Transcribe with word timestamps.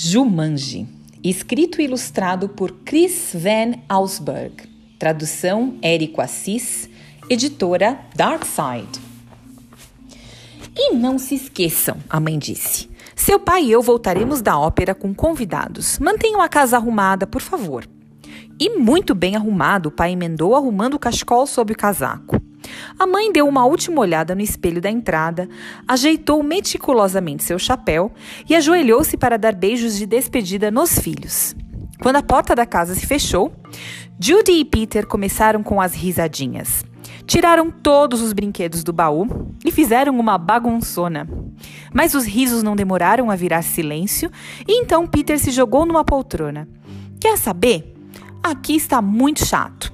Jumanji, 0.00 0.86
escrito 1.24 1.80
e 1.80 1.84
ilustrado 1.84 2.48
por 2.48 2.70
Chris 2.84 3.32
Van 3.34 3.80
Ausberg, 3.88 4.54
tradução 4.96 5.76
Érico 5.82 6.20
Assis, 6.20 6.88
editora 7.28 7.98
Darkside. 8.14 9.00
E 10.76 10.94
não 10.94 11.18
se 11.18 11.34
esqueçam, 11.34 11.96
a 12.08 12.20
mãe 12.20 12.38
disse. 12.38 12.88
Seu 13.16 13.40
pai 13.40 13.64
e 13.64 13.72
eu 13.72 13.82
voltaremos 13.82 14.40
da 14.40 14.56
ópera 14.56 14.94
com 14.94 15.12
convidados. 15.12 15.98
Mantenham 15.98 16.40
a 16.40 16.48
casa 16.48 16.76
arrumada, 16.76 17.26
por 17.26 17.42
favor. 17.42 17.84
E 18.60 18.78
muito 18.78 19.16
bem 19.16 19.34
arrumado, 19.34 19.88
o 19.88 19.92
pai 19.92 20.12
emendou 20.12 20.54
arrumando 20.54 20.94
o 20.94 20.98
cachecol 21.00 21.44
sob 21.44 21.72
o 21.72 21.76
casaco. 21.76 22.40
A 22.96 23.06
mãe 23.06 23.32
deu 23.32 23.48
uma 23.48 23.64
última 23.64 24.00
olhada 24.00 24.34
no 24.34 24.40
espelho 24.40 24.80
da 24.80 24.90
entrada, 24.90 25.48
ajeitou 25.86 26.42
meticulosamente 26.42 27.42
seu 27.42 27.58
chapéu 27.58 28.12
e 28.48 28.54
ajoelhou-se 28.54 29.16
para 29.16 29.36
dar 29.36 29.54
beijos 29.54 29.96
de 29.96 30.06
despedida 30.06 30.70
nos 30.70 30.98
filhos. 30.98 31.56
Quando 32.00 32.16
a 32.16 32.22
porta 32.22 32.54
da 32.54 32.64
casa 32.64 32.94
se 32.94 33.06
fechou, 33.06 33.52
Judy 34.20 34.52
e 34.52 34.64
Peter 34.64 35.06
começaram 35.06 35.62
com 35.62 35.80
as 35.80 35.94
risadinhas. 35.94 36.84
Tiraram 37.26 37.70
todos 37.70 38.22
os 38.22 38.32
brinquedos 38.32 38.82
do 38.82 38.92
baú 38.92 39.52
e 39.64 39.70
fizeram 39.70 40.18
uma 40.18 40.38
bagunçona. 40.38 41.28
Mas 41.92 42.14
os 42.14 42.24
risos 42.24 42.62
não 42.62 42.76
demoraram 42.76 43.30
a 43.30 43.36
virar 43.36 43.62
silêncio 43.62 44.30
e 44.66 44.80
então 44.80 45.06
Peter 45.06 45.38
se 45.38 45.50
jogou 45.50 45.84
numa 45.84 46.04
poltrona. 46.04 46.68
Quer 47.20 47.36
saber? 47.36 47.94
Aqui 48.42 48.76
está 48.76 49.02
muito 49.02 49.44
chato. 49.44 49.92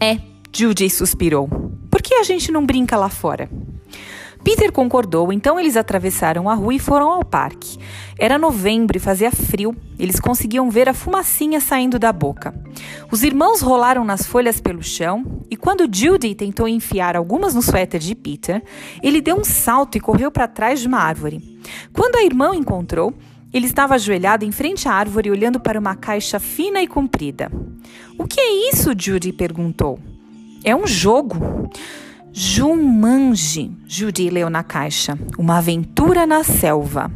É, 0.00 0.18
Judy 0.52 0.88
suspirou. 0.88 1.65
Por 1.96 2.02
que 2.02 2.14
a 2.16 2.22
gente 2.22 2.52
não 2.52 2.66
brinca 2.66 2.94
lá 2.94 3.08
fora? 3.08 3.48
Peter 4.44 4.70
concordou, 4.70 5.32
então 5.32 5.58
eles 5.58 5.78
atravessaram 5.78 6.46
a 6.46 6.52
rua 6.52 6.74
e 6.74 6.78
foram 6.78 7.08
ao 7.08 7.24
parque. 7.24 7.78
Era 8.18 8.38
novembro 8.38 8.98
e 8.98 9.00
fazia 9.00 9.30
frio. 9.30 9.74
Eles 9.98 10.20
conseguiam 10.20 10.68
ver 10.68 10.90
a 10.90 10.92
fumacinha 10.92 11.58
saindo 11.58 11.98
da 11.98 12.12
boca. 12.12 12.54
Os 13.10 13.22
irmãos 13.22 13.62
rolaram 13.62 14.04
nas 14.04 14.26
folhas 14.26 14.60
pelo 14.60 14.82
chão 14.82 15.40
e 15.50 15.56
quando 15.56 15.88
Judy 15.90 16.34
tentou 16.34 16.68
enfiar 16.68 17.16
algumas 17.16 17.54
no 17.54 17.62
suéter 17.62 17.98
de 17.98 18.14
Peter, 18.14 18.62
ele 19.02 19.22
deu 19.22 19.36
um 19.38 19.44
salto 19.44 19.96
e 19.96 20.00
correu 20.00 20.30
para 20.30 20.46
trás 20.46 20.80
de 20.80 20.88
uma 20.88 20.98
árvore. 20.98 21.58
Quando 21.94 22.16
a 22.16 22.22
irmã 22.22 22.50
o 22.50 22.54
encontrou, 22.54 23.14
ele 23.54 23.64
estava 23.64 23.94
ajoelhado 23.94 24.44
em 24.44 24.52
frente 24.52 24.86
à 24.86 24.92
árvore 24.92 25.30
olhando 25.30 25.58
para 25.58 25.80
uma 25.80 25.96
caixa 25.96 26.38
fina 26.38 26.82
e 26.82 26.86
comprida. 26.86 27.50
O 28.18 28.26
que 28.26 28.38
é 28.38 28.68
isso? 28.70 28.92
Judy 28.94 29.32
perguntou. 29.32 29.98
É 30.66 30.74
um 30.74 30.84
jogo. 30.84 31.70
Jumanji, 32.32 33.70
Judy 33.86 34.28
leu 34.28 34.50
na 34.50 34.64
caixa. 34.64 35.16
Uma 35.38 35.58
aventura 35.58 36.26
na 36.26 36.42
selva. 36.42 37.08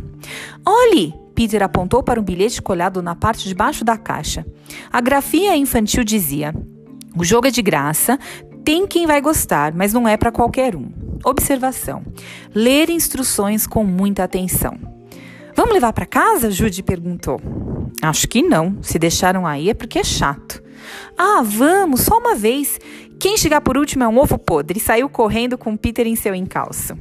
Olhe! 0.65 1.13
Peter 1.35 1.61
apontou 1.61 2.01
para 2.01 2.21
um 2.21 2.23
bilhete 2.23 2.63
colado 2.63 3.03
na 3.03 3.17
parte 3.17 3.49
de 3.49 3.55
baixo 3.55 3.85
da 3.85 3.99
caixa. 3.99 4.47
A 4.93 5.01
grafia 5.01 5.57
infantil 5.57 6.05
dizia: 6.05 6.55
O 7.17 7.25
jogo 7.25 7.49
é 7.49 7.51
de 7.51 7.61
graça, 7.61 8.21
tem 8.65 8.87
quem 8.87 9.05
vai 9.05 9.21
gostar, 9.21 9.75
mas 9.75 9.93
não 9.93 10.07
é 10.07 10.17
para 10.17 10.31
qualquer 10.31 10.77
um. 10.77 10.93
Observação: 11.25 12.05
ler 12.55 12.89
instruções 12.89 13.67
com 13.67 13.83
muita 13.83 14.23
atenção. 14.23 14.79
Vamos 15.57 15.75
levar 15.75 15.93
para 15.93 16.07
casa? 16.07 16.53
Judy 16.53 16.85
perguntou. 16.85 17.41
Acho 18.01 18.29
que 18.29 18.43
não. 18.43 18.79
Se 18.81 18.97
deixaram 18.97 19.45
aí 19.45 19.71
é 19.71 19.75
porque 19.75 19.99
é 19.99 20.05
chato. 20.05 20.63
Ah, 21.17 21.43
vamos, 21.43 22.03
só 22.03 22.19
uma 22.19 22.35
vez. 22.35 22.79
Quem 23.21 23.37
chegar 23.37 23.61
por 23.61 23.77
último 23.77 24.03
é 24.03 24.09
um 24.09 24.17
ovo 24.17 24.39
podre 24.39 24.81
saiu 24.81 25.07
correndo 25.07 25.59
com 25.59 25.77
Peter 25.77 26.07
em 26.07 26.17
seu 26.17 26.35
encalço. 26.35 26.97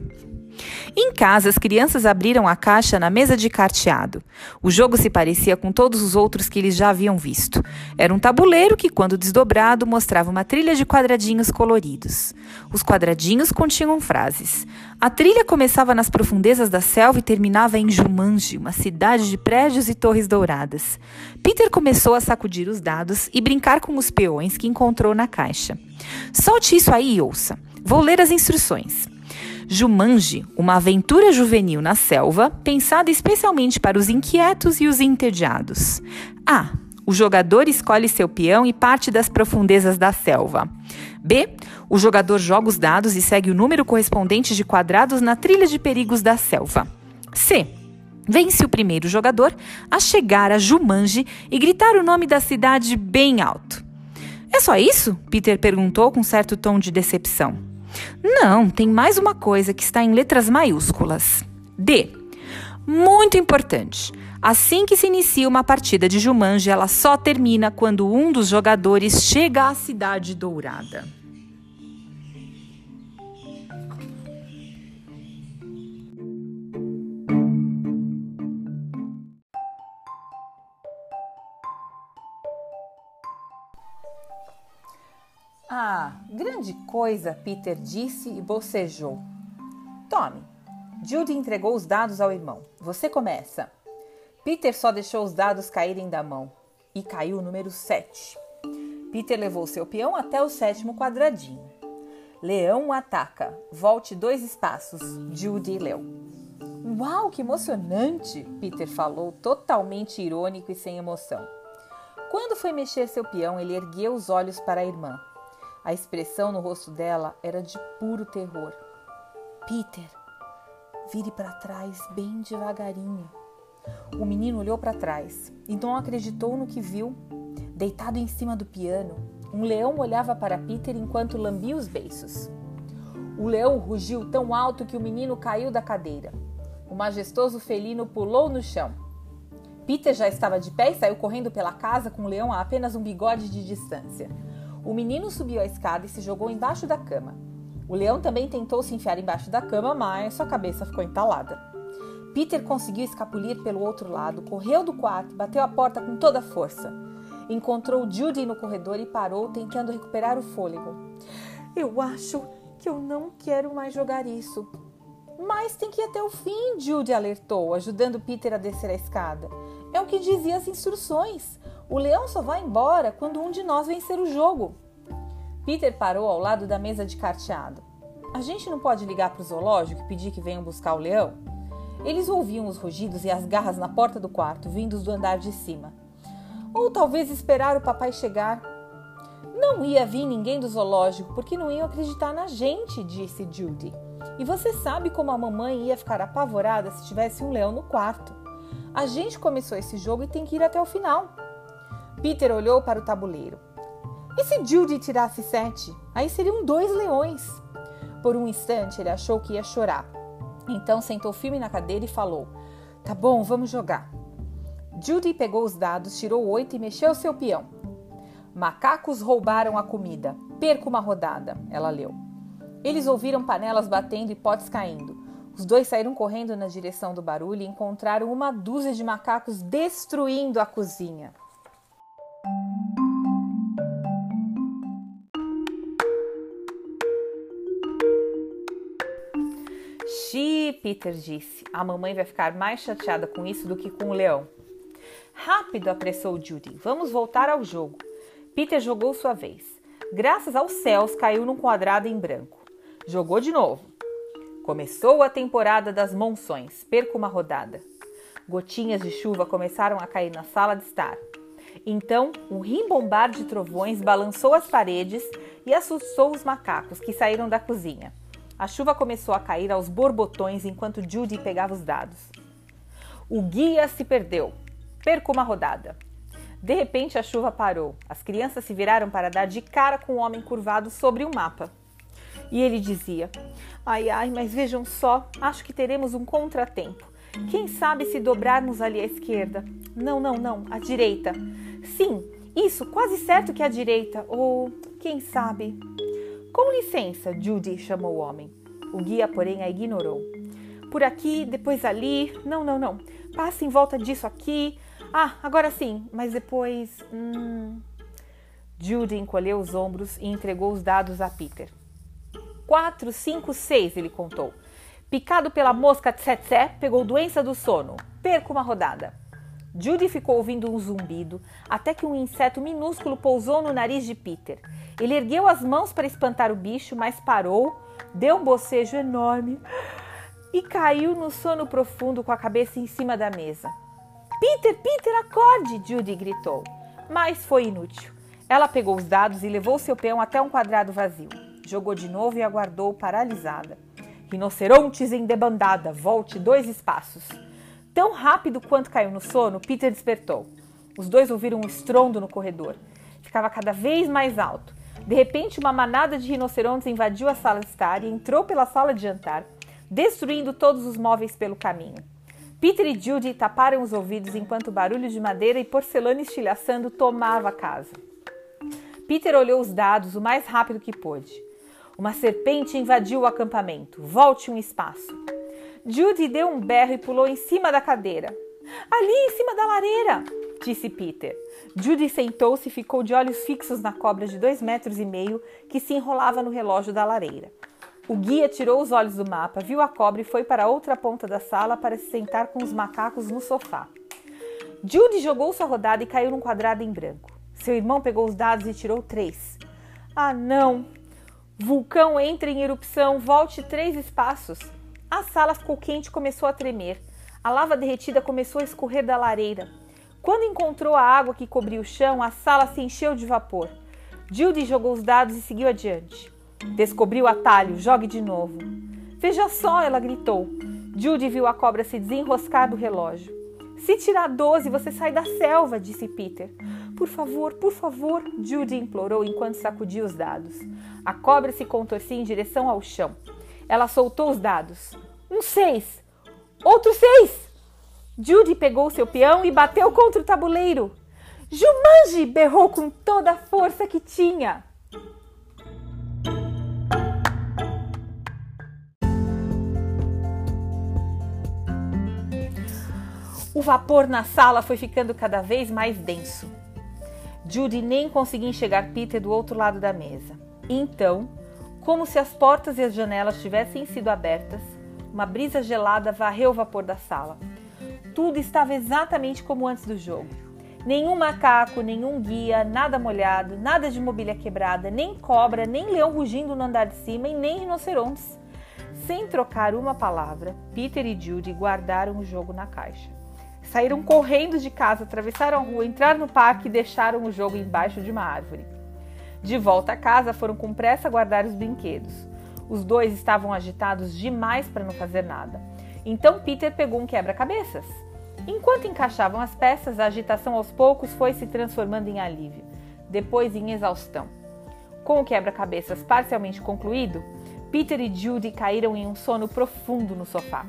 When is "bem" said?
52.97-53.39, 122.13-122.41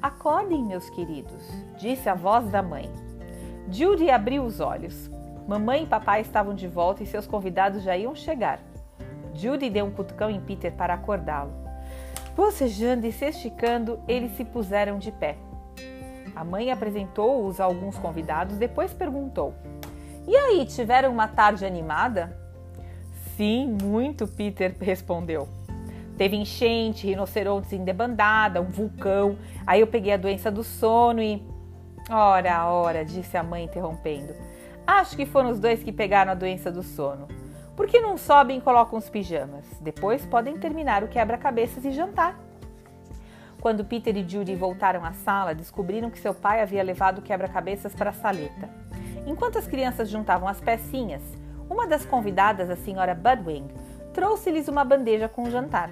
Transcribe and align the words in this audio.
Acordem, 0.00 0.64
meus 0.64 0.90
queridos, 0.90 1.42
disse 1.78 2.08
a 2.08 2.14
voz 2.14 2.48
da 2.50 2.62
mãe. 2.62 2.90
Judy 3.70 4.10
abriu 4.10 4.44
os 4.44 4.60
olhos. 4.60 5.10
Mamãe 5.52 5.82
e 5.82 5.86
papai 5.86 6.22
estavam 6.22 6.54
de 6.54 6.66
volta 6.66 7.02
e 7.02 7.06
seus 7.06 7.26
convidados 7.26 7.82
já 7.82 7.94
iam 7.94 8.14
chegar. 8.14 8.58
Judy 9.34 9.68
deu 9.68 9.84
um 9.84 9.90
cutucão 9.90 10.30
em 10.30 10.40
Peter 10.40 10.72
para 10.72 10.94
acordá-lo. 10.94 11.52
Bocejando 12.34 13.06
e 13.06 13.12
se 13.12 13.26
esticando, 13.26 14.00
eles 14.08 14.34
se 14.34 14.46
puseram 14.46 14.98
de 14.98 15.12
pé. 15.12 15.36
A 16.34 16.42
mãe 16.42 16.72
apresentou-os 16.72 17.60
a 17.60 17.64
alguns 17.64 17.98
convidados, 17.98 18.56
depois 18.56 18.94
perguntou: 18.94 19.52
E 20.26 20.34
aí, 20.34 20.64
tiveram 20.64 21.12
uma 21.12 21.28
tarde 21.28 21.66
animada? 21.66 22.34
Sim, 23.36 23.76
muito, 23.82 24.26
Peter 24.26 24.74
respondeu. 24.80 25.46
Teve 26.16 26.34
enchente, 26.34 27.06
rinocerontes 27.06 27.74
em 27.74 27.84
debandada, 27.84 28.62
um 28.62 28.70
vulcão. 28.70 29.36
Aí 29.66 29.82
eu 29.82 29.86
peguei 29.86 30.14
a 30.14 30.16
doença 30.16 30.50
do 30.50 30.64
sono 30.64 31.20
e. 31.20 31.46
Ora, 32.08 32.66
ora, 32.70 33.04
disse 33.04 33.36
a 33.36 33.42
mãe 33.42 33.64
interrompendo. 33.64 34.34
Acho 34.86 35.16
que 35.16 35.26
foram 35.26 35.50
os 35.50 35.60
dois 35.60 35.82
que 35.82 35.92
pegaram 35.92 36.32
a 36.32 36.34
doença 36.34 36.70
do 36.70 36.82
sono. 36.82 37.28
Por 37.76 37.86
que 37.86 38.00
não 38.00 38.18
sobem 38.18 38.58
e 38.58 38.60
colocam 38.60 38.98
os 38.98 39.08
pijamas? 39.08 39.64
Depois 39.80 40.26
podem 40.26 40.58
terminar 40.58 41.02
o 41.02 41.08
quebra-cabeças 41.08 41.84
e 41.84 41.92
jantar. 41.92 42.38
Quando 43.60 43.84
Peter 43.84 44.16
e 44.16 44.28
Judy 44.28 44.56
voltaram 44.56 45.04
à 45.04 45.12
sala, 45.12 45.54
descobriram 45.54 46.10
que 46.10 46.18
seu 46.18 46.34
pai 46.34 46.60
havia 46.60 46.82
levado 46.82 47.18
o 47.18 47.22
quebra-cabeças 47.22 47.94
para 47.94 48.10
a 48.10 48.12
saleta. 48.12 48.68
Enquanto 49.24 49.56
as 49.56 49.68
crianças 49.68 50.10
juntavam 50.10 50.48
as 50.48 50.60
pecinhas, 50.60 51.22
uma 51.70 51.86
das 51.86 52.04
convidadas, 52.04 52.68
a 52.68 52.76
senhora 52.76 53.14
Budwing, 53.14 53.68
trouxe-lhes 54.12 54.66
uma 54.66 54.84
bandeja 54.84 55.28
com 55.28 55.48
jantar. 55.48 55.90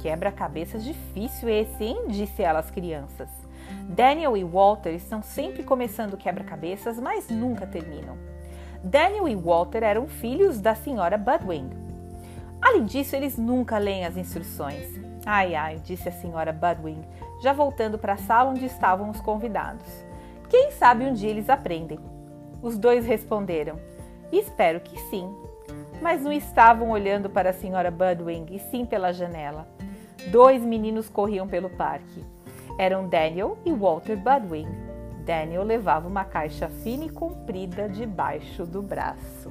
Quebra-cabeças 0.00 0.84
difícil 0.84 1.48
esse, 1.48 1.82
hein? 1.82 2.08
disse 2.08 2.42
ela 2.42 2.58
às 2.58 2.70
crianças. 2.70 3.45
Daniel 3.88 4.36
e 4.36 4.44
Walter 4.44 4.94
estão 4.94 5.22
sempre 5.22 5.62
começando 5.62 6.16
quebra-cabeças, 6.16 6.98
mas 6.98 7.28
nunca 7.28 7.66
terminam. 7.66 8.16
Daniel 8.82 9.28
e 9.28 9.34
Walter 9.34 9.82
eram 9.82 10.06
filhos 10.06 10.60
da 10.60 10.74
senhora 10.74 11.16
Budwing. 11.16 11.70
Além 12.60 12.84
disso, 12.84 13.14
eles 13.16 13.36
nunca 13.36 13.78
leem 13.78 14.04
as 14.04 14.16
instruções. 14.16 15.00
Ai, 15.24 15.54
ai, 15.54 15.80
disse 15.84 16.08
a 16.08 16.12
senhora 16.12 16.52
Budwing, 16.52 17.02
já 17.42 17.52
voltando 17.52 17.98
para 17.98 18.14
a 18.14 18.18
sala 18.18 18.50
onde 18.50 18.64
estavam 18.64 19.10
os 19.10 19.20
convidados. 19.20 19.86
Quem 20.48 20.70
sabe 20.70 21.04
um 21.04 21.12
dia 21.12 21.30
eles 21.30 21.50
aprendem. 21.50 21.98
Os 22.62 22.78
dois 22.78 23.04
responderam: 23.04 23.78
Espero 24.30 24.80
que 24.80 24.98
sim. 25.10 25.28
Mas 26.00 26.22
não 26.22 26.32
estavam 26.32 26.90
olhando 26.90 27.28
para 27.28 27.50
a 27.50 27.54
senhora 27.54 27.90
Budwing, 27.90 28.46
e 28.50 28.58
sim 28.58 28.84
pela 28.84 29.12
janela. 29.12 29.66
Dois 30.30 30.62
meninos 30.62 31.08
corriam 31.08 31.48
pelo 31.48 31.70
parque. 31.70 32.24
Eram 32.78 33.08
Daniel 33.08 33.56
e 33.64 33.72
Walter 33.72 34.16
Budwing. 34.16 34.68
Daniel 35.24 35.62
levava 35.62 36.06
uma 36.06 36.24
caixa 36.24 36.68
fina 36.68 37.04
e 37.04 37.08
comprida 37.08 37.88
debaixo 37.88 38.66
do 38.66 38.82
braço. 38.82 39.50